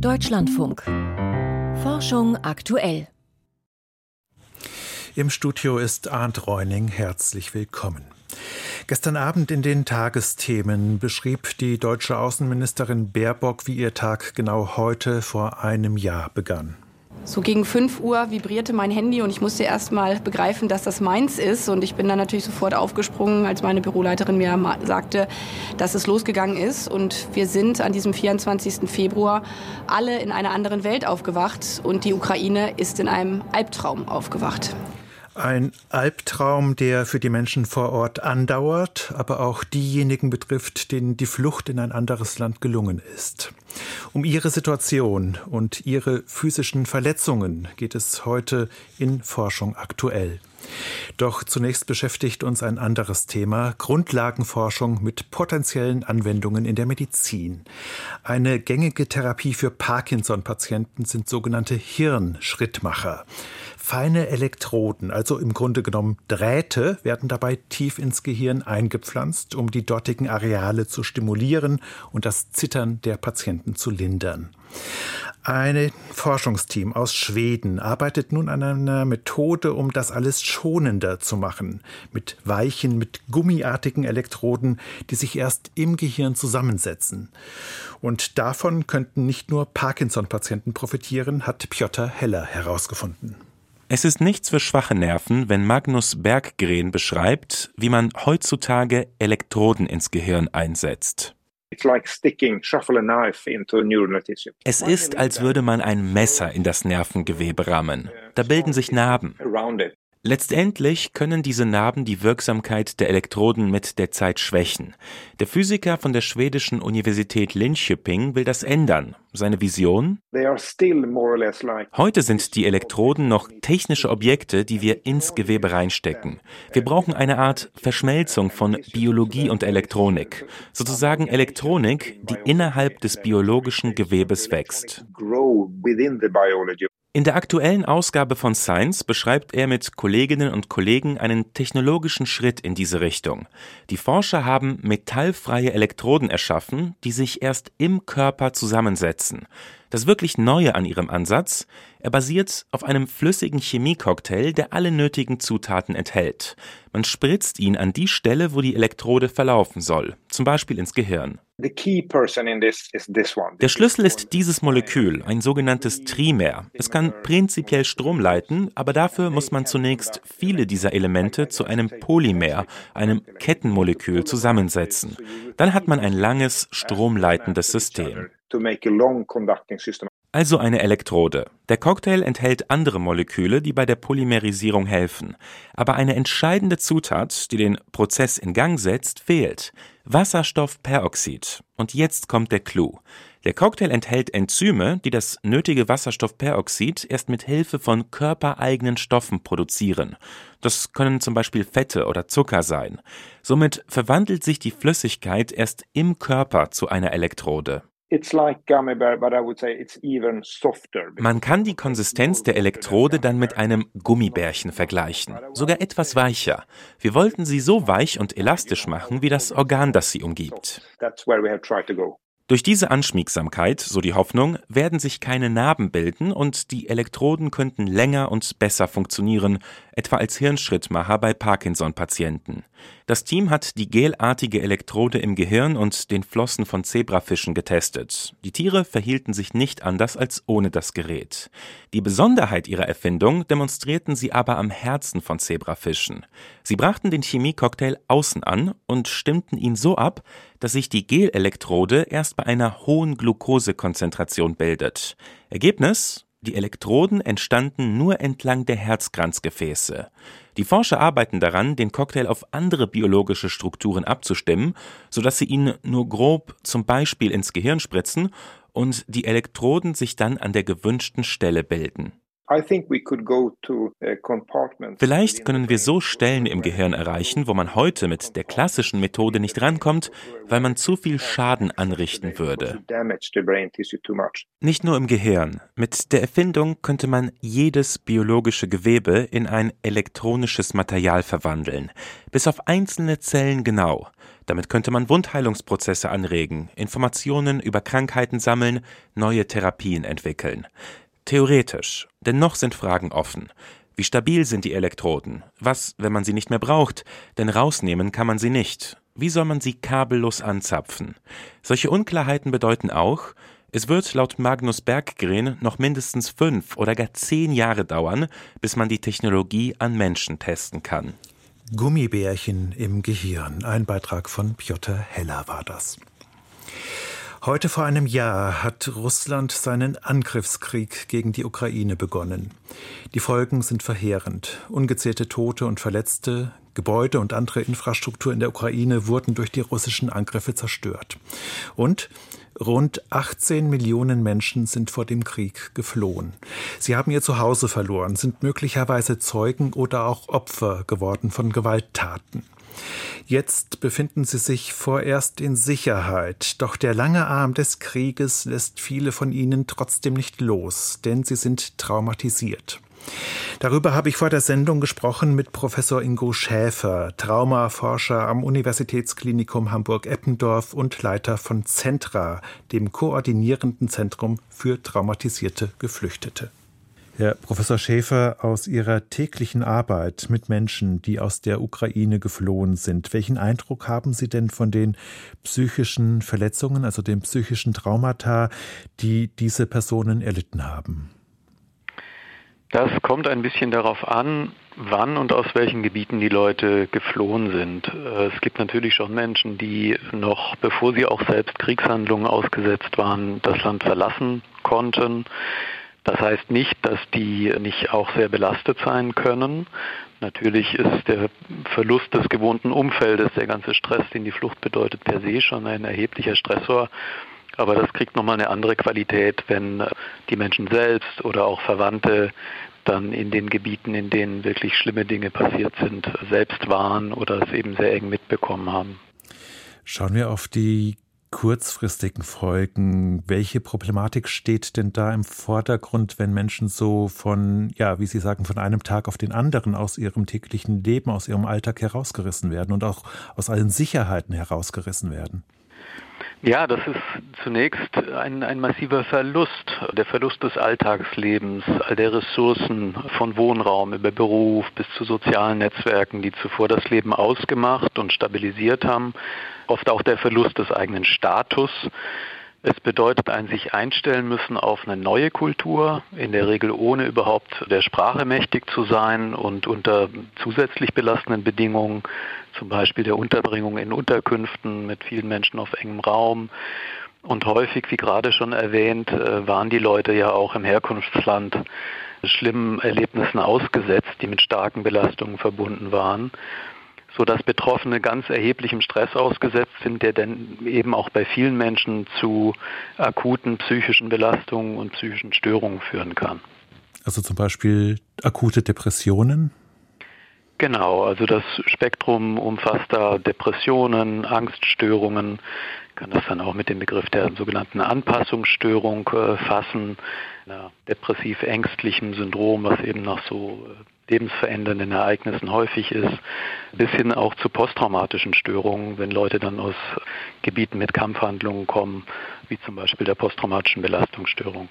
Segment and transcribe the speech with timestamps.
[0.00, 0.82] Deutschlandfunk.
[1.82, 3.08] Forschung aktuell.
[5.14, 6.88] Im Studio ist Arndt Reuning.
[6.88, 8.02] Herzlich willkommen.
[8.86, 15.22] Gestern Abend in den Tagesthemen beschrieb die deutsche Außenministerin Baerbock, wie ihr Tag genau heute
[15.22, 16.76] vor einem Jahr begann.
[17.26, 21.00] So gegen 5 Uhr vibrierte mein Handy und ich musste erst mal begreifen, dass das
[21.00, 21.68] meins ist.
[21.68, 25.26] Und ich bin dann natürlich sofort aufgesprungen, als meine Büroleiterin mir sagte,
[25.76, 26.88] dass es losgegangen ist.
[26.88, 28.88] Und wir sind an diesem 24.
[28.88, 29.42] Februar
[29.88, 34.76] alle in einer anderen Welt aufgewacht und die Ukraine ist in einem Albtraum aufgewacht.
[35.34, 41.26] Ein Albtraum, der für die Menschen vor Ort andauert, aber auch diejenigen betrifft, denen die
[41.26, 43.52] Flucht in ein anderes Land gelungen ist.
[44.12, 50.40] Um ihre Situation und ihre physischen Verletzungen geht es heute in Forschung aktuell.
[51.16, 57.62] Doch zunächst beschäftigt uns ein anderes Thema, Grundlagenforschung mit potenziellen Anwendungen in der Medizin.
[58.22, 63.24] Eine gängige Therapie für Parkinson-Patienten sind sogenannte Hirnschrittmacher.
[63.76, 69.86] Feine Elektroden, also im Grunde genommen Drähte, werden dabei tief ins Gehirn eingepflanzt, um die
[69.86, 74.50] dortigen Areale zu stimulieren und das Zittern der Patienten zu lindern.
[75.42, 81.82] Ein Forschungsteam aus Schweden arbeitet nun an einer Methode, um das alles schonender zu machen.
[82.12, 87.28] Mit weichen, mit gummiartigen Elektroden, die sich erst im Gehirn zusammensetzen.
[88.00, 93.36] Und davon könnten nicht nur Parkinson-Patienten profitieren, hat Piotr Heller herausgefunden.
[93.88, 100.10] Es ist nichts für schwache Nerven, wenn Magnus Berggren beschreibt, wie man heutzutage Elektroden ins
[100.10, 101.35] Gehirn einsetzt.
[104.64, 108.10] Es ist, als würde man ein Messer in das Nervengewebe rammen.
[108.34, 109.34] Da bilden sich Narben.
[110.22, 114.96] Letztendlich können diese Narben die Wirksamkeit der Elektroden mit der Zeit schwächen.
[115.38, 119.14] Der Physiker von der schwedischen Universität Linköping will das ändern.
[119.32, 120.18] Seine Vision?
[121.96, 126.40] Heute sind die Elektroden noch technische Objekte, die wir ins Gewebe reinstecken.
[126.72, 130.46] Wir brauchen eine Art Verschmelzung von Biologie und Elektronik.
[130.72, 135.04] Sozusagen Elektronik, die innerhalb des biologischen Gewebes wächst.
[137.16, 142.60] In der aktuellen Ausgabe von Science beschreibt er mit Kolleginnen und Kollegen einen technologischen Schritt
[142.60, 143.48] in diese Richtung.
[143.88, 149.48] Die Forscher haben metallfreie Elektroden erschaffen, die sich erst im Körper zusammensetzen.
[149.90, 151.66] Das wirklich Neue an ihrem Ansatz,
[152.00, 156.56] er basiert auf einem flüssigen Chemiecocktail, der alle nötigen Zutaten enthält.
[156.92, 161.38] Man spritzt ihn an die Stelle, wo die Elektrode verlaufen soll, zum Beispiel ins Gehirn.
[161.58, 166.66] Der Schlüssel ist dieses Molekül, ein sogenanntes Trimer.
[166.74, 171.88] Es kann prinzipiell Strom leiten, aber dafür muss man zunächst viele dieser Elemente zu einem
[171.88, 175.16] Polymer, einem Kettenmolekül, zusammensetzen.
[175.56, 178.28] Dann hat man ein langes, stromleitendes System.
[180.32, 181.46] Also eine Elektrode.
[181.70, 185.34] Der Cocktail enthält andere Moleküle, die bei der Polymerisierung helfen.
[185.72, 189.72] Aber eine entscheidende Zutat, die den Prozess in Gang setzt, fehlt.
[190.04, 191.62] Wasserstoffperoxid.
[191.76, 192.98] Und jetzt kommt der Clou.
[193.44, 200.16] Der Cocktail enthält Enzyme, die das nötige Wasserstoffperoxid erst mit Hilfe von körpereigenen Stoffen produzieren.
[200.60, 203.00] Das können zum Beispiel Fette oder Zucker sein.
[203.42, 207.84] Somit verwandelt sich die Flüssigkeit erst im Körper zu einer Elektrode.
[211.18, 216.64] Man kann die Konsistenz der Elektrode dann mit einem Gummibärchen vergleichen, sogar etwas weicher.
[217.00, 220.82] Wir wollten sie so weich und elastisch machen wie das Organ, das sie umgibt.
[222.48, 227.88] Durch diese Anschmiegsamkeit, so die Hoffnung, werden sich keine Narben bilden und die Elektroden könnten
[227.88, 229.58] länger und besser funktionieren,
[229.96, 232.64] etwa als Hirnschrittmacher bei Parkinson-Patienten.
[233.06, 238.34] Das Team hat die gelartige Elektrode im Gehirn und den Flossen von Zebrafischen getestet.
[238.44, 241.50] Die Tiere verhielten sich nicht anders als ohne das Gerät.
[241.94, 246.26] Die Besonderheit ihrer Erfindung demonstrierten sie aber am Herzen von Zebrafischen.
[246.62, 250.22] Sie brachten den Chemiecocktail außen an und stimmten ihn so ab,
[250.60, 255.16] dass sich die Gelelektrode erst bei einer hohen Glukosekonzentration bildet.
[255.48, 260.10] Ergebnis die Elektroden entstanden nur entlang der Herzkranzgefäße.
[260.56, 264.74] Die Forscher arbeiten daran, den Cocktail auf andere biologische Strukturen abzustimmen,
[265.10, 268.30] sodass sie ihn nur grob zum Beispiel ins Gehirn spritzen
[268.72, 272.12] und die Elektroden sich dann an der gewünschten Stelle bilden.
[274.98, 279.40] Vielleicht können wir so Stellen im Gehirn erreichen, wo man heute mit der klassischen Methode
[279.40, 280.10] nicht rankommt,
[280.48, 282.82] weil man zu viel Schaden anrichten würde.
[284.60, 285.60] Nicht nur im Gehirn.
[285.74, 291.90] Mit der Erfindung könnte man jedes biologische Gewebe in ein elektronisches Material verwandeln,
[292.30, 294.08] bis auf einzelne Zellen genau.
[294.46, 298.84] Damit könnte man Wundheilungsprozesse anregen, Informationen über Krankheiten sammeln,
[299.16, 300.68] neue Therapien entwickeln.
[301.26, 303.52] Theoretisch, denn noch sind Fragen offen.
[303.96, 305.42] Wie stabil sind die Elektroden?
[305.58, 307.04] Was, wenn man sie nicht mehr braucht?
[307.36, 308.96] Denn rausnehmen kann man sie nicht.
[309.16, 311.16] Wie soll man sie kabellos anzapfen?
[311.62, 313.34] Solche Unklarheiten bedeuten auch,
[313.72, 318.28] es wird laut Magnus Berggren noch mindestens fünf oder gar zehn Jahre dauern,
[318.60, 321.14] bis man die Technologie an Menschen testen kann.
[321.74, 323.64] Gummibärchen im Gehirn.
[323.64, 325.96] Ein Beitrag von Piotr Heller war das.
[327.46, 332.50] Heute vor einem Jahr hat Russland seinen Angriffskrieg gegen die Ukraine begonnen.
[333.14, 334.58] Die Folgen sind verheerend.
[334.68, 340.10] Ungezählte Tote und Verletzte, Gebäude und andere Infrastruktur in der Ukraine wurden durch die russischen
[340.10, 341.18] Angriffe zerstört.
[341.76, 342.10] Und
[342.58, 346.32] Rund 18 Millionen Menschen sind vor dem Krieg geflohen.
[346.80, 352.42] Sie haben ihr Zuhause verloren, sind möglicherweise Zeugen oder auch Opfer geworden von Gewalttaten.
[353.26, 359.12] Jetzt befinden sie sich vorerst in Sicherheit, doch der lange Arm des Krieges lässt viele
[359.12, 362.80] von ihnen trotzdem nicht los, denn sie sind traumatisiert.
[363.58, 370.74] Darüber habe ich vor der Sendung gesprochen mit Professor Ingo Schäfer, Traumaforscher am Universitätsklinikum Hamburg-Eppendorf
[370.74, 372.42] und Leiter von Centra,
[372.72, 376.50] dem koordinierenden Zentrum für traumatisierte Geflüchtete.
[377.18, 383.14] Herr Professor Schäfer, aus Ihrer täglichen Arbeit mit Menschen, die aus der Ukraine geflohen sind,
[383.14, 384.98] welchen Eindruck haben Sie denn von den
[385.42, 388.50] psychischen Verletzungen, also den psychischen Traumata,
[389.00, 391.08] die diese Personen erlitten haben?
[392.70, 397.88] Das kommt ein bisschen darauf an, wann und aus welchen Gebieten die Leute geflohen sind.
[397.88, 403.64] Es gibt natürlich schon Menschen, die noch, bevor sie auch selbst Kriegshandlungen ausgesetzt waren, das
[403.64, 405.24] Land verlassen konnten.
[406.06, 409.66] Das heißt nicht, dass die nicht auch sehr belastet sein können.
[410.20, 411.28] Natürlich ist der
[411.74, 415.84] Verlust des gewohnten Umfeldes, der ganze Stress, den die Flucht bedeutet, per se schon ein
[415.84, 416.88] erheblicher Stressor.
[417.56, 419.82] Aber das kriegt nochmal eine andere Qualität, wenn
[420.30, 422.32] die Menschen selbst oder auch Verwandte
[422.84, 427.52] dann in den Gebieten, in denen wirklich schlimme Dinge passiert sind, selbst waren oder es
[427.52, 429.00] eben sehr eng mitbekommen haben.
[429.84, 430.96] Schauen wir auf die
[431.30, 433.22] kurzfristigen Folgen.
[433.26, 438.44] Welche Problematik steht denn da im Vordergrund, wenn Menschen so von, ja, wie Sie sagen,
[438.44, 442.72] von einem Tag auf den anderen aus ihrem täglichen Leben, aus ihrem Alltag herausgerissen werden
[442.72, 443.02] und auch
[443.36, 445.42] aus allen Sicherheiten herausgerissen werden?
[446.42, 452.94] Ja, das ist zunächst ein, ein massiver Verlust, der Verlust des Alltagslebens, all der Ressourcen
[453.16, 458.84] von Wohnraum über Beruf bis zu sozialen Netzwerken, die zuvor das Leben ausgemacht und stabilisiert
[458.84, 459.14] haben,
[459.66, 461.70] oft auch der Verlust des eigenen Status.
[462.68, 467.64] Es bedeutet ein sich einstellen müssen auf eine neue Kultur, in der Regel ohne überhaupt
[467.70, 470.08] der Sprache mächtig zu sein und unter
[470.42, 472.02] zusätzlich belastenden Bedingungen
[472.58, 476.50] zum Beispiel der Unterbringung in Unterkünften mit vielen Menschen auf engem Raum.
[477.22, 481.56] Und häufig, wie gerade schon erwähnt, äh, waren die Leute ja auch im Herkunftsland
[482.24, 486.32] schlimmen Erlebnissen ausgesetzt, die mit starken Belastungen verbunden waren,
[487.16, 492.54] sodass Betroffene ganz erheblichem Stress ausgesetzt sind, der dann eben auch bei vielen Menschen zu
[492.96, 496.40] akuten psychischen Belastungen und psychischen Störungen führen kann.
[497.04, 499.52] Also zum Beispiel akute Depressionen?
[500.58, 505.38] Genau, also das Spektrum umfasst da Depressionen, Angststörungen,
[505.96, 509.96] kann das dann auch mit dem Begriff der sogenannten Anpassungsstörung äh, fassen,
[510.46, 516.18] einer depressiv-ängstlichen Syndrom, was eben nach so äh, lebensverändernden Ereignissen häufig ist,
[516.72, 519.74] bis hin auch zu posttraumatischen Störungen, wenn Leute dann aus
[520.42, 522.04] Gebieten mit Kampfhandlungen kommen,
[522.48, 524.68] wie zum Beispiel der posttraumatischen Belastungsstörung.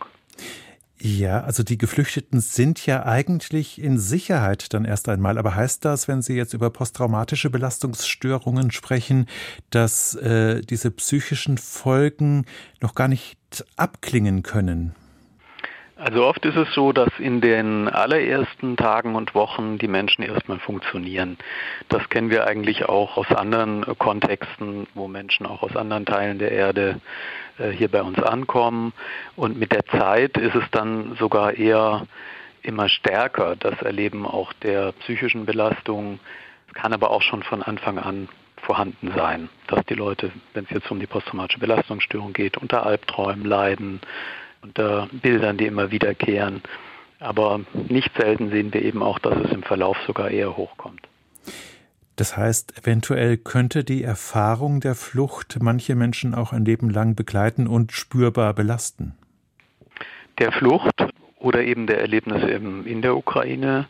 [0.98, 5.38] Ja, also die Geflüchteten sind ja eigentlich in Sicherheit dann erst einmal.
[5.38, 9.28] Aber heißt das, wenn Sie jetzt über posttraumatische Belastungsstörungen sprechen,
[9.70, 12.46] dass äh, diese psychischen Folgen
[12.82, 13.38] noch gar nicht
[13.76, 14.96] abklingen können?
[15.98, 20.60] Also oft ist es so, dass in den allerersten Tagen und Wochen die Menschen erstmal
[20.60, 21.38] funktionieren.
[21.88, 26.52] Das kennen wir eigentlich auch aus anderen Kontexten, wo Menschen auch aus anderen Teilen der
[26.52, 27.00] Erde
[27.60, 28.92] äh, hier bei uns ankommen.
[29.38, 32.06] Und mit der Zeit ist es dann sogar eher
[32.62, 36.20] immer stärker, das Erleben auch der psychischen Belastung.
[36.68, 40.72] Es kann aber auch schon von Anfang an vorhanden sein, dass die Leute, wenn es
[40.72, 44.02] jetzt um die posttraumatische Belastungsstörung geht, unter Albträumen leiden,
[44.66, 46.62] unter Bildern, die immer wiederkehren.
[47.20, 51.02] Aber nicht selten sehen wir eben auch, dass es im Verlauf sogar eher hochkommt.
[52.16, 57.68] Das heißt, eventuell könnte die Erfahrung der Flucht manche Menschen auch ein Leben lang begleiten
[57.68, 59.16] und spürbar belasten.
[60.40, 60.96] Der Flucht
[61.40, 63.88] oder eben der Erlebnisse in der Ukraine,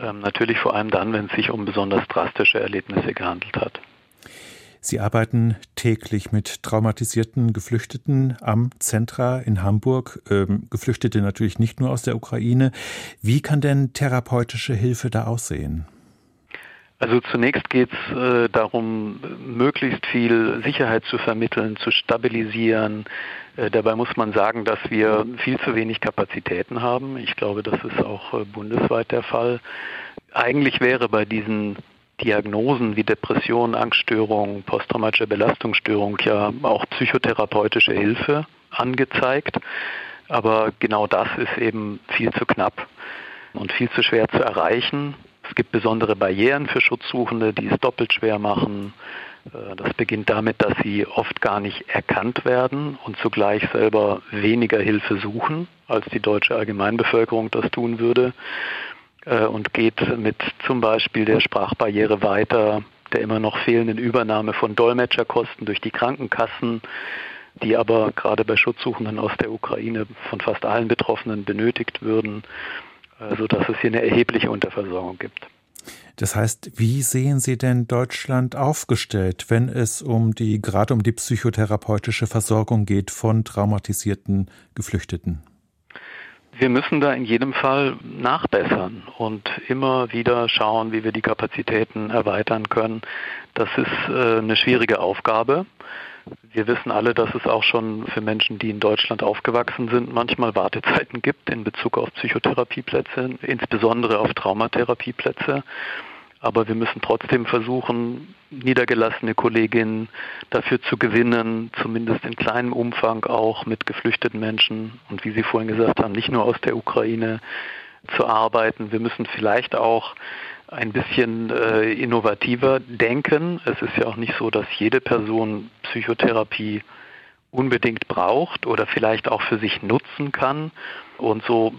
[0.00, 3.80] ähm, natürlich vor allem dann, wenn es sich um besonders drastische Erlebnisse gehandelt hat.
[4.80, 10.22] Sie arbeiten täglich mit traumatisierten Geflüchteten am Zentra in Hamburg.
[10.30, 12.72] Ähm, Geflüchtete natürlich nicht nur aus der Ukraine.
[13.20, 15.86] Wie kann denn therapeutische Hilfe da aussehen?
[17.00, 23.04] Also zunächst geht es äh, darum, möglichst viel Sicherheit zu vermitteln, zu stabilisieren.
[23.56, 27.16] Äh, dabei muss man sagen, dass wir viel zu wenig Kapazitäten haben.
[27.16, 29.60] Ich glaube, das ist auch äh, bundesweit der Fall.
[30.32, 31.76] Eigentlich wäre bei diesen
[32.22, 39.58] Diagnosen wie Depression, Angststörung, posttraumatische Belastungsstörung ja auch psychotherapeutische Hilfe angezeigt.
[40.28, 42.86] Aber genau das ist eben viel zu knapp
[43.54, 45.14] und viel zu schwer zu erreichen.
[45.48, 48.92] Es gibt besondere Barrieren für Schutzsuchende, die es doppelt schwer machen.
[49.46, 54.80] Äh, das beginnt damit, dass sie oft gar nicht erkannt werden und zugleich selber weniger
[54.80, 58.34] Hilfe suchen, als die deutsche Allgemeinbevölkerung das tun würde.
[59.28, 62.82] Äh, und geht mit zum Beispiel der Sprachbarriere weiter,
[63.12, 66.82] der immer noch fehlenden Übernahme von Dolmetscherkosten durch die Krankenkassen,
[67.62, 72.44] die aber gerade bei Schutzsuchenden aus der Ukraine von fast allen Betroffenen benötigt würden
[73.36, 75.46] sodass es hier eine erhebliche Unterversorgung gibt.
[76.16, 81.12] Das heißt, wie sehen Sie denn Deutschland aufgestellt, wenn es um die, gerade um die
[81.12, 85.42] psychotherapeutische Versorgung geht von traumatisierten Geflüchteten?
[86.58, 92.10] Wir müssen da in jedem Fall nachbessern und immer wieder schauen, wie wir die Kapazitäten
[92.10, 93.02] erweitern können.
[93.54, 95.66] Das ist äh, eine schwierige Aufgabe.
[96.52, 100.56] Wir wissen alle, dass es auch schon für Menschen, die in Deutschland aufgewachsen sind, manchmal
[100.56, 105.62] Wartezeiten gibt in Bezug auf Psychotherapieplätze, insbesondere auf Traumatherapieplätze.
[106.40, 110.08] Aber wir müssen trotzdem versuchen, niedergelassene Kolleginnen
[110.50, 115.68] dafür zu gewinnen, zumindest in kleinem Umfang auch mit geflüchteten Menschen und wie Sie vorhin
[115.68, 117.40] gesagt haben, nicht nur aus der Ukraine
[118.16, 118.92] zu arbeiten.
[118.92, 120.14] Wir müssen vielleicht auch
[120.68, 123.60] ein bisschen äh, innovativer denken.
[123.64, 126.82] Es ist ja auch nicht so, dass jede Person Psychotherapie
[127.50, 130.70] unbedingt braucht oder vielleicht auch für sich nutzen kann.
[131.16, 131.74] Und so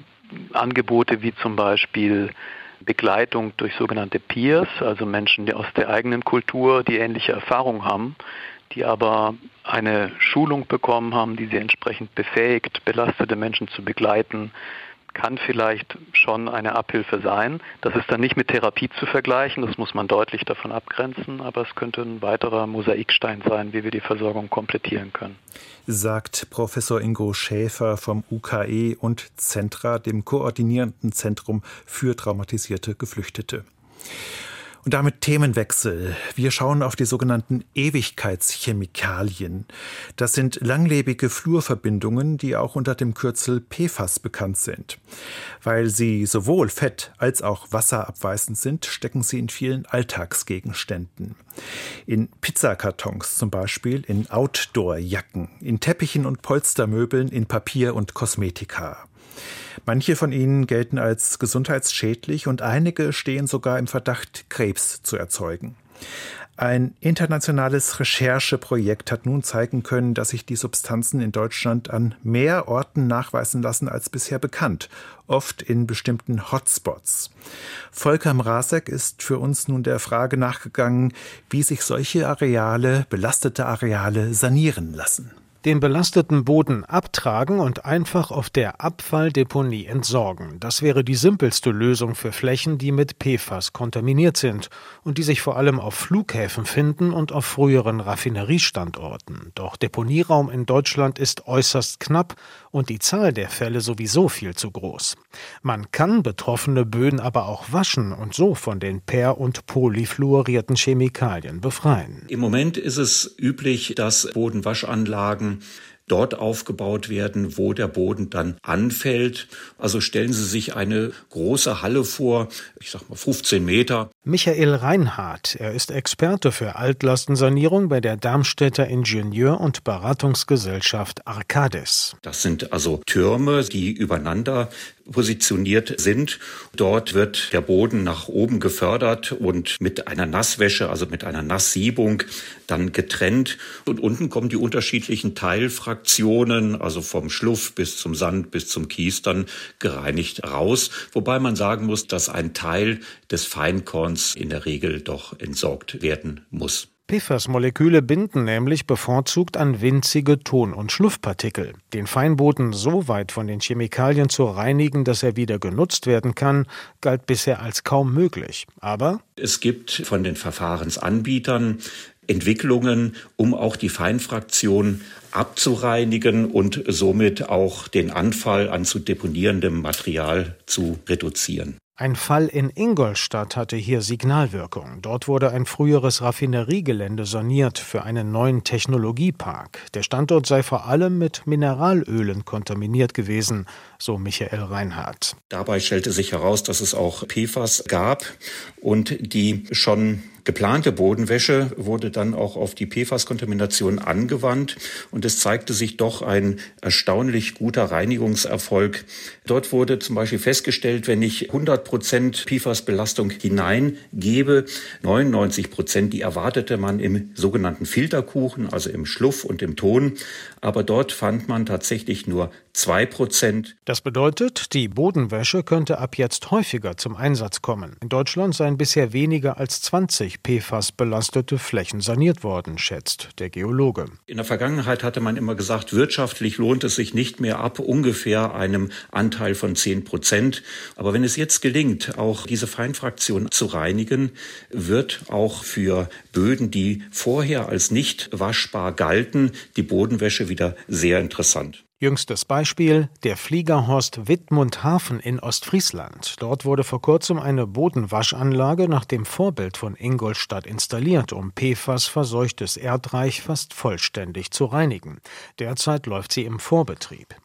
[0.53, 2.31] Angebote wie zum Beispiel
[2.81, 8.15] Begleitung durch sogenannte Peers, also Menschen die aus der eigenen Kultur, die ähnliche Erfahrungen haben,
[8.73, 9.33] die aber
[9.63, 14.51] eine Schulung bekommen haben, die sie entsprechend befähigt, belastete Menschen zu begleiten,
[15.13, 17.59] kann vielleicht schon eine Abhilfe sein.
[17.81, 21.61] Das ist dann nicht mit Therapie zu vergleichen, das muss man deutlich davon abgrenzen, aber
[21.61, 25.37] es könnte ein weiterer Mosaikstein sein, wie wir die Versorgung komplettieren können.
[25.87, 33.65] Sagt Professor Ingo Schäfer vom UKE und Zentra, dem koordinierenden Zentrum für traumatisierte Geflüchtete.
[34.89, 36.15] Und damit Themenwechsel.
[36.33, 39.65] Wir schauen auf die sogenannten Ewigkeitschemikalien.
[40.15, 44.97] Das sind langlebige Fluorverbindungen, die auch unter dem Kürzel PFAS bekannt sind.
[45.61, 51.35] Weil sie sowohl fett als auch wasserabweisend sind, stecken sie in vielen Alltagsgegenständen.
[52.07, 59.08] In Pizzakartons zum Beispiel, in Outdoorjacken, in Teppichen und Polstermöbeln, in Papier und Kosmetika.
[59.85, 65.75] Manche von ihnen gelten als gesundheitsschädlich und einige stehen sogar im Verdacht, Krebs zu erzeugen.
[66.59, 72.67] Ein internationales Rechercheprojekt hat nun zeigen können, dass sich die Substanzen in Deutschland an mehr
[72.67, 74.89] Orten nachweisen lassen als bisher bekannt,
[75.25, 77.29] oft in bestimmten Hotspots.
[77.93, 81.13] Volker Mrasek ist für uns nun der Frage nachgegangen,
[81.49, 85.31] wie sich solche Areale, belastete Areale, sanieren lassen
[85.65, 90.59] den belasteten Boden abtragen und einfach auf der Abfalldeponie entsorgen.
[90.59, 94.69] Das wäre die simpelste Lösung für Flächen, die mit PFAS kontaminiert sind
[95.03, 99.51] und die sich vor allem auf Flughäfen finden und auf früheren Raffineriestandorten.
[99.55, 102.35] Doch Deponieraum in Deutschland ist äußerst knapp
[102.71, 105.15] und die Zahl der Fälle sowieso viel zu groß.
[105.61, 111.61] Man kann betroffene Böden aber auch waschen und so von den per- und polyfluorierten Chemikalien
[111.61, 112.23] befreien.
[112.27, 115.61] Im Moment ist es üblich, dass Bodenwaschanlagen
[116.11, 119.47] dort aufgebaut werden, wo der Boden dann anfällt.
[119.77, 122.49] Also stellen Sie sich eine große Halle vor,
[122.81, 124.09] ich sag mal 15 Meter.
[124.23, 132.15] Michael Reinhardt, er ist Experte für Altlastensanierung bei der Darmstädter Ingenieur- und Beratungsgesellschaft Arcades.
[132.21, 134.69] Das sind also Türme, die übereinander
[135.11, 136.39] positioniert sind.
[136.75, 142.23] Dort wird der Boden nach oben gefördert und mit einer Nasswäsche, also mit einer Nasssiebung,
[142.67, 143.57] dann getrennt.
[143.85, 149.21] Und unten kommen die unterschiedlichen Teilfraktionen, also vom Schluff bis zum Sand bis zum Kies,
[149.21, 149.45] dann
[149.79, 150.91] gereinigt raus.
[151.11, 152.99] Wobei man sagen muss, dass ein Teil
[153.31, 156.87] des Feinkorns in der Regel doch entsorgt werden muss.
[157.09, 161.73] PFAS-Moleküle binden nämlich bevorzugt an winzige Ton- und Schluffpartikel.
[161.91, 166.67] Den Feinboden so weit von den Chemikalien zu reinigen, dass er wieder genutzt werden kann,
[167.01, 168.67] galt bisher als kaum möglich.
[168.79, 171.79] Aber es gibt von den Verfahrensanbietern
[172.27, 175.01] Entwicklungen, um auch die Feinfraktion
[175.31, 181.77] abzureinigen und somit auch den Anfall an zu deponierendem Material zu reduzieren.
[182.01, 185.01] Ein Fall in Ingolstadt hatte hier Signalwirkung.
[185.01, 189.81] Dort wurde ein früheres Raffineriegelände saniert für einen neuen Technologiepark.
[189.93, 193.65] Der Standort sei vor allem mit Mineralölen kontaminiert gewesen,
[193.99, 195.35] so Michael Reinhardt.
[195.49, 198.23] Dabei stellte sich heraus, dass es auch PFAS gab
[198.79, 204.77] und die schon geplante Bodenwäsche wurde dann auch auf die PFAS-Kontamination angewandt
[205.11, 209.05] und es zeigte sich doch ein erstaunlich guter Reinigungserfolg.
[209.45, 214.65] Dort wurde zum Beispiel festgestellt, wenn ich 100 Prozent PFAS-Belastung hineingebe,
[215.03, 220.13] 99 Prozent, die erwartete man im sogenannten Filterkuchen, also im Schluff und im Ton,
[220.61, 223.75] aber dort fand man tatsächlich nur zwei Prozent.
[223.83, 227.97] Das bedeutet, die Bodenwäsche könnte ab jetzt häufiger zum Einsatz kommen.
[228.01, 234.05] In Deutschland seien bisher weniger als 20 PFAS belastete Flächen saniert worden, schätzt der Geologe.
[234.27, 238.55] In der Vergangenheit hatte man immer gesagt, wirtschaftlich lohnt es sich nicht mehr ab ungefähr
[238.55, 240.63] einem Anteil von 10 Prozent.
[240.95, 244.31] Aber wenn es jetzt gelingt, auch diese Feinfraktion zu reinigen,
[244.69, 251.83] wird auch für Böden, die vorher als nicht waschbar galten, die Bodenwäsche wieder sehr interessant.
[252.01, 256.37] Jüngstes Beispiel der Fliegerhorst Wittmundhafen in Ostfriesland.
[256.39, 262.77] Dort wurde vor kurzem eine Bodenwaschanlage nach dem Vorbild von Ingolstadt installiert, um PFAS verseuchtes
[262.77, 265.19] Erdreich fast vollständig zu reinigen.
[265.59, 267.35] Derzeit läuft sie im Vorbetrieb.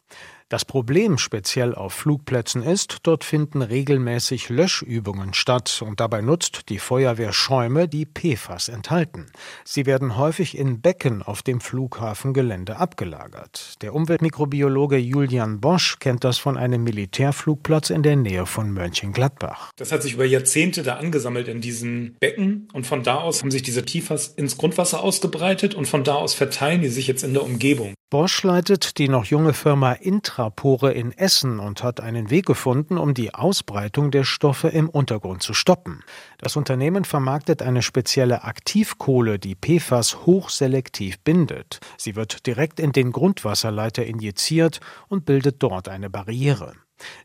[0.47, 6.77] Das Problem speziell auf Flugplätzen ist, dort finden regelmäßig Löschübungen statt und dabei nutzt die
[6.77, 9.25] Feuerwehr Schäume, die PFAS enthalten.
[9.63, 13.81] Sie werden häufig in Becken auf dem Flughafengelände abgelagert.
[13.81, 19.71] Der Umweltmikrobiologe Julian Bosch kennt das von einem Militärflugplatz in der Nähe von Mönchengladbach.
[19.77, 23.49] Das hat sich über Jahrzehnte da angesammelt in diesen Becken und von da aus haben
[23.49, 27.33] sich diese PFAS ins Grundwasser ausgebreitet und von da aus verteilen die sich jetzt in
[27.33, 27.95] der Umgebung.
[28.17, 33.13] Bosch leitet die noch junge Firma Intrapore in Essen und hat einen Weg gefunden, um
[33.13, 36.01] die Ausbreitung der Stoffe im Untergrund zu stoppen.
[36.37, 41.81] Das Unternehmen vermarktet eine spezielle Aktivkohle, die PFAS hochselektiv bindet.
[41.97, 46.71] Sie wird direkt in den Grundwasserleiter injiziert und bildet dort eine Barriere.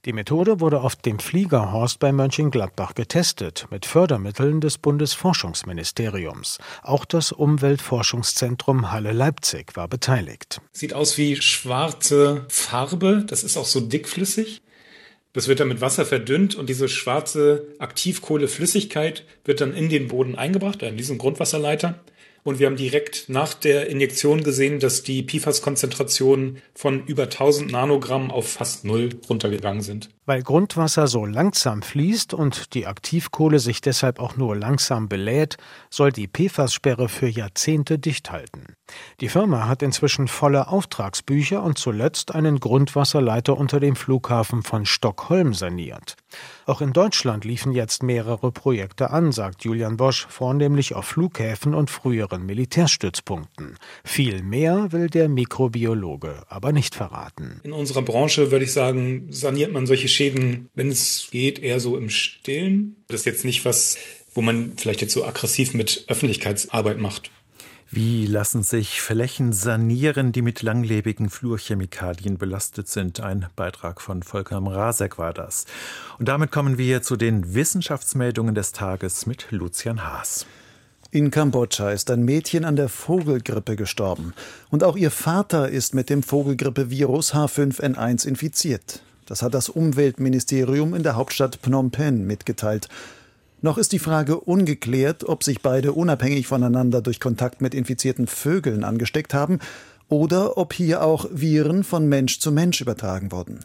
[0.05, 6.59] Die Methode wurde auf dem Fliegerhorst bei Mönchengladbach getestet mit Fördermitteln des Bundesforschungsministeriums.
[6.83, 10.61] Auch das Umweltforschungszentrum Halle-Leipzig war beteiligt.
[10.73, 14.63] Sieht aus wie schwarze Farbe, das ist auch so dickflüssig.
[15.33, 20.35] Das wird dann mit Wasser verdünnt und diese schwarze Aktivkohleflüssigkeit wird dann in den Boden
[20.35, 22.01] eingebracht, in diesen Grundwasserleiter.
[22.43, 28.31] Und wir haben direkt nach der Injektion gesehen, dass die PFAS-Konzentrationen von über 1000 Nanogramm
[28.31, 30.09] auf fast null runtergegangen sind.
[30.25, 35.57] Weil Grundwasser so langsam fließt und die Aktivkohle sich deshalb auch nur langsam belädt,
[35.91, 38.75] soll die PFAS-Sperre für Jahrzehnte dicht halten.
[39.21, 45.53] Die Firma hat inzwischen volle Auftragsbücher und zuletzt einen Grundwasserleiter unter dem Flughafen von Stockholm
[45.53, 46.17] saniert.
[46.67, 51.91] Auch in Deutschland liefen jetzt mehrere Projekte an, sagt Julian Bosch, vornehmlich auf Flughäfen und
[51.91, 53.77] früheren Militärstützpunkten.
[54.05, 57.61] Viel mehr will der Mikrobiologe aber nicht verraten.
[57.63, 61.97] In unserer Branche würde ich sagen, saniert man solche Schäden, wenn es geht, eher so
[61.97, 62.97] im Stillen.
[63.09, 63.97] Das ist jetzt nicht was,
[64.35, 67.31] wo man vielleicht jetzt so aggressiv mit Öffentlichkeitsarbeit macht.
[67.93, 73.19] Wie lassen sich Flächen sanieren, die mit langlebigen Fluorchemikalien belastet sind?
[73.19, 75.67] Ein Beitrag von Volker Mrazek war das.
[76.21, 80.47] Und damit kommen wir zu den Wissenschaftsmeldungen des Tages mit Lucian Haas.
[81.11, 84.35] In Kambodscha ist ein Mädchen an der Vogelgrippe gestorben.
[84.71, 89.03] Und auch ihr Vater ist mit dem Vogelgrippevirus H5N1 infiziert.
[89.27, 92.89] Das hat das Umweltministerium in der Hauptstadt Phnom Penh mitgeteilt.
[93.63, 98.85] Noch ist die Frage ungeklärt, ob sich beide unabhängig voneinander durch Kontakt mit infizierten Vögeln
[98.85, 99.59] angesteckt haben
[100.09, 103.61] oder ob hier auch Viren von Mensch zu Mensch übertragen wurden.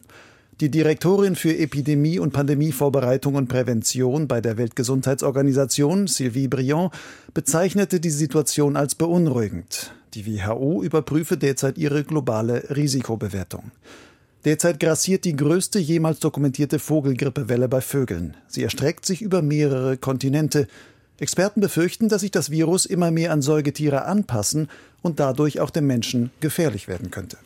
[0.61, 6.93] Die Direktorin für Epidemie- und Pandemievorbereitung und Prävention bei der Weltgesundheitsorganisation, Sylvie Briand,
[7.33, 9.93] bezeichnete die Situation als beunruhigend.
[10.13, 13.71] Die WHO überprüfe derzeit ihre globale Risikobewertung.
[14.45, 18.37] Derzeit grassiert die größte jemals dokumentierte Vogelgrippewelle bei Vögeln.
[18.47, 20.67] Sie erstreckt sich über mehrere Kontinente.
[21.17, 24.69] Experten befürchten, dass sich das Virus immer mehr an Säugetiere anpassen
[25.01, 27.37] und dadurch auch dem Menschen gefährlich werden könnte.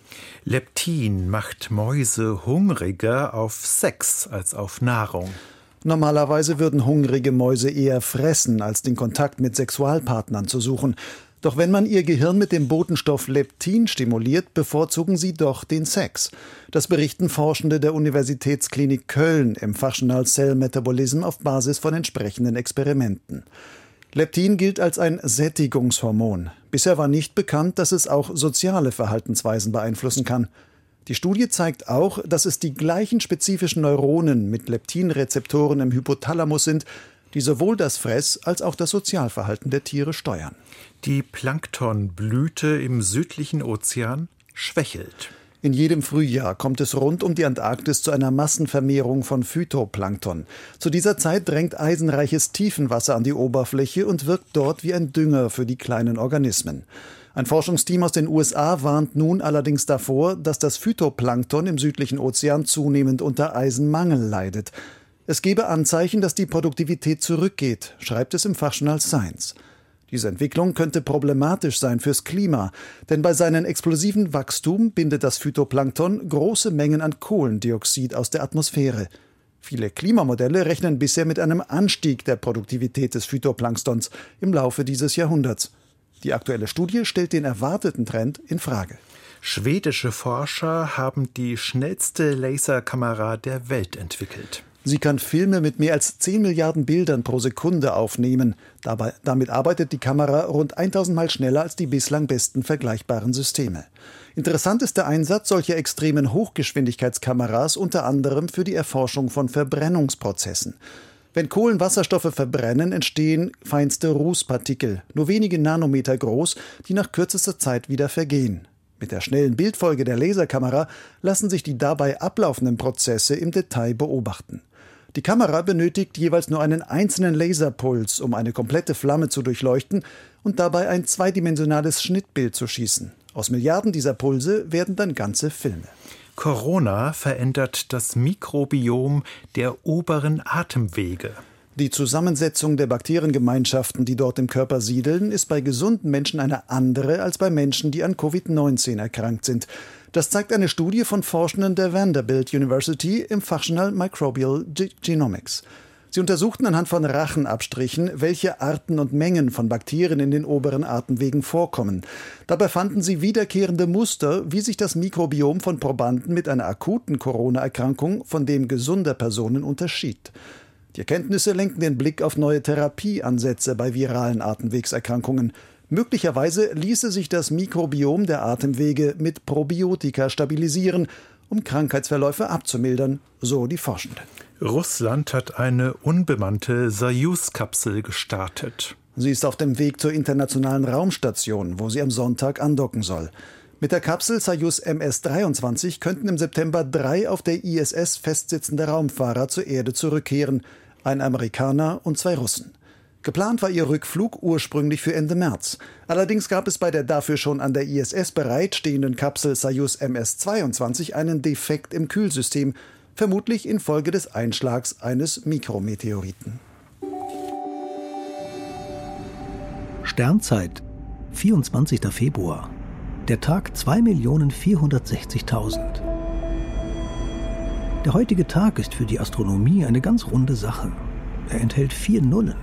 [0.44, 5.30] Leptin macht Mäuse hungriger auf Sex als auf Nahrung.
[5.86, 10.98] Normalerweise würden hungrige Mäuse eher fressen, als den Kontakt mit Sexualpartnern zu suchen.
[11.41, 16.32] Doch wenn man ihr Gehirn mit dem Botenstoff Leptin stimuliert, bevorzugen sie doch den Sex.
[16.69, 23.43] Das berichten Forschende der Universitätsklinik Köln im Fachjournal Cell Metabolism auf Basis von entsprechenden Experimenten.
[24.13, 26.49] Leptin gilt als ein Sättigungshormon.
[26.71, 30.47] Bisher war nicht bekannt, dass es auch soziale Verhaltensweisen beeinflussen kann.
[31.08, 36.86] Die Studie zeigt auch, dass es die gleichen spezifischen Neuronen mit Leptinrezeptoren im Hypothalamus sind,
[37.34, 40.56] die sowohl das Fress- als auch das Sozialverhalten der Tiere steuern.
[41.06, 45.32] Die Planktonblüte im südlichen Ozean schwächelt.
[45.62, 50.46] In jedem Frühjahr kommt es rund um die Antarktis zu einer Massenvermehrung von Phytoplankton.
[50.80, 55.50] Zu dieser Zeit drängt eisenreiches Tiefenwasser an die Oberfläche und wirkt dort wie ein Dünger
[55.50, 56.84] für die kleinen Organismen.
[57.36, 62.63] Ein Forschungsteam aus den USA warnt nun allerdings davor, dass das Phytoplankton im südlichen Ozean
[62.63, 64.72] zunehmend unter Eisenmangel leidet.
[65.30, 69.54] Es gebe Anzeichen, dass die Produktivität zurückgeht, schreibt es im Fachjournal Science.
[70.10, 72.72] Diese Entwicklung könnte problematisch sein fürs Klima,
[73.12, 79.08] denn bei seinem explosiven Wachstum bindet das Phytoplankton große Mengen an Kohlendioxid aus der Atmosphäre.
[79.62, 84.10] Viele Klimamodelle rechnen bisher mit einem Anstieg der Produktivität des Phytoplanktons
[84.42, 85.72] im Laufe dieses Jahrhunderts.
[86.24, 88.98] Die aktuelle Studie stellt den erwarteten Trend in Frage.
[89.42, 94.63] Schwedische Forscher haben die schnellste Laserkamera der Welt entwickelt.
[94.86, 98.56] Sie kann Filme mit mehr als 10 Milliarden Bildern pro Sekunde aufnehmen.
[98.82, 103.86] Dabei, damit arbeitet die Kamera rund 1000 Mal schneller als die bislang besten vergleichbaren Systeme.
[104.36, 110.76] Interessant ist der Einsatz solcher extremen Hochgeschwindigkeitskameras unter anderem für die Erforschung von Verbrennungsprozessen.
[111.34, 116.56] Wenn Kohlenwasserstoffe verbrennen, entstehen feinste Rußpartikel, nur wenige Nanometer groß,
[116.88, 118.68] die nach kürzester Zeit wieder vergehen.
[119.00, 120.88] Mit der schnellen Bildfolge der Laserkamera
[121.22, 124.62] lassen sich die dabei ablaufenden Prozesse im Detail beobachten.
[125.15, 130.04] Die Kamera benötigt jeweils nur einen einzelnen Laserpuls, um eine komplette Flamme zu durchleuchten
[130.43, 133.12] und dabei ein zweidimensionales Schnittbild zu schießen.
[133.34, 135.88] Aus Milliarden dieser Pulse werden dann ganze Filme.
[136.36, 139.24] Corona verändert das Mikrobiom
[139.56, 141.34] der oberen Atemwege.
[141.80, 147.22] Die Zusammensetzung der Bakteriengemeinschaften, die dort im Körper siedeln, ist bei gesunden Menschen eine andere
[147.22, 149.65] als bei Menschen, die an Covid-19 erkrankt sind.
[150.12, 154.65] Das zeigt eine Studie von Forschenden der Vanderbilt University im Fachjournal Microbial
[155.02, 155.63] Genomics.
[156.10, 161.44] Sie untersuchten anhand von Rachenabstrichen, welche Arten und Mengen von Bakterien in den oberen Atemwegen
[161.44, 162.02] vorkommen.
[162.48, 168.26] Dabei fanden sie wiederkehrende Muster, wie sich das Mikrobiom von Probanden mit einer akuten Corona-Erkrankung
[168.26, 170.32] von dem gesunder Personen unterschied.
[170.95, 175.54] Die Erkenntnisse lenken den Blick auf neue Therapieansätze bei viralen Atemwegserkrankungen.
[175.89, 181.08] Möglicherweise ließe sich das Mikrobiom der Atemwege mit Probiotika stabilisieren,
[181.49, 184.23] um Krankheitsverläufe abzumildern, so die Forschenden.
[184.62, 188.95] Russland hat eine unbemannte Soyuz-Kapsel gestartet.
[189.15, 193.32] Sie ist auf dem Weg zur internationalen Raumstation, wo sie am Sonntag andocken soll.
[193.82, 199.68] Mit der Kapsel Soyuz MS-23 könnten im September drei auf der ISS festsitzende Raumfahrer zur
[199.68, 200.63] Erde zurückkehren,
[201.06, 202.74] ein Amerikaner und zwei Russen.
[203.22, 205.78] Geplant war ihr Rückflug ursprünglich für Ende März.
[206.08, 211.42] Allerdings gab es bei der dafür schon an der ISS bereitstehenden Kapsel Soyuz MS-22 einen
[211.42, 212.74] Defekt im Kühlsystem,
[213.15, 216.60] vermutlich infolge des Einschlags eines Mikrometeoriten.
[220.04, 220.84] Sternzeit,
[221.32, 222.02] 24.
[222.12, 222.70] Februar.
[223.30, 226.02] Der Tag 2.460.000.
[228.04, 230.92] Der heutige Tag ist für die Astronomie eine ganz runde Sache.
[231.48, 232.56] Er enthält vier Nullen.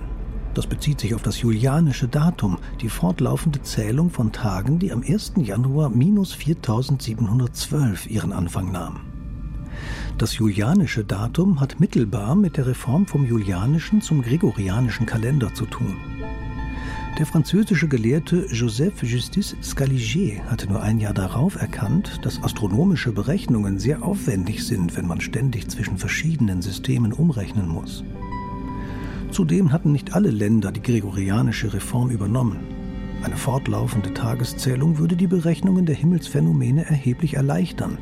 [0.53, 5.35] Das bezieht sich auf das julianische Datum, die fortlaufende Zählung von Tagen, die am 1.
[5.37, 8.99] Januar minus 4712 ihren Anfang nahm.
[10.17, 15.95] Das julianische Datum hat mittelbar mit der Reform vom julianischen zum gregorianischen Kalender zu tun.
[17.17, 23.79] Der französische Gelehrte Joseph Justice Scaliger hatte nur ein Jahr darauf erkannt, dass astronomische Berechnungen
[23.79, 28.03] sehr aufwendig sind, wenn man ständig zwischen verschiedenen Systemen umrechnen muss.
[29.31, 32.59] Zudem hatten nicht alle Länder die gregorianische Reform übernommen.
[33.23, 37.97] Eine fortlaufende Tageszählung würde die Berechnungen der Himmelsphänomene erheblich erleichtern.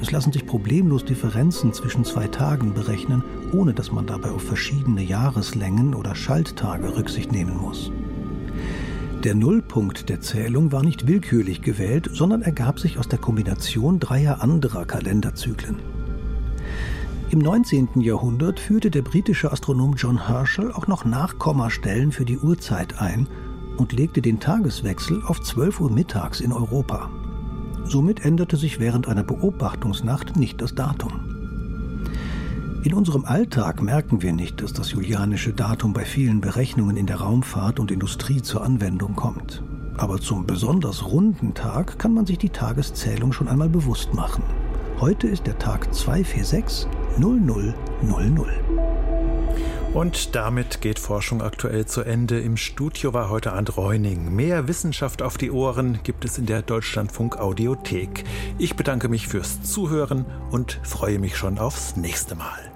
[0.00, 5.02] Es lassen sich problemlos Differenzen zwischen zwei Tagen berechnen, ohne dass man dabei auf verschiedene
[5.02, 7.90] Jahreslängen oder Schalttage Rücksicht nehmen muss.
[9.24, 14.42] Der Nullpunkt der Zählung war nicht willkürlich gewählt, sondern ergab sich aus der Kombination dreier
[14.42, 15.76] anderer Kalenderzyklen.
[17.30, 18.02] Im 19.
[18.02, 23.26] Jahrhundert führte der britische Astronom John Herschel auch noch Nachkommastellen für die Uhrzeit ein
[23.78, 27.08] und legte den Tageswechsel auf 12 Uhr mittags in Europa.
[27.84, 31.33] Somit änderte sich während einer Beobachtungsnacht nicht das Datum.
[32.84, 37.16] In unserem Alltag merken wir nicht, dass das julianische Datum bei vielen Berechnungen in der
[37.16, 39.62] Raumfahrt und Industrie zur Anwendung kommt.
[39.96, 44.42] Aber zum besonders runden Tag kann man sich die Tageszählung schon einmal bewusst machen.
[45.00, 46.86] Heute ist der Tag 246
[47.18, 47.64] 0000.
[49.94, 52.38] Und damit geht Forschung aktuell zu Ende.
[52.38, 54.34] Im Studio war heute Ant Reuning.
[54.34, 58.24] Mehr Wissenschaft auf die Ohren gibt es in der Deutschlandfunk Audiothek.
[58.58, 62.73] Ich bedanke mich fürs Zuhören und freue mich schon aufs nächste Mal.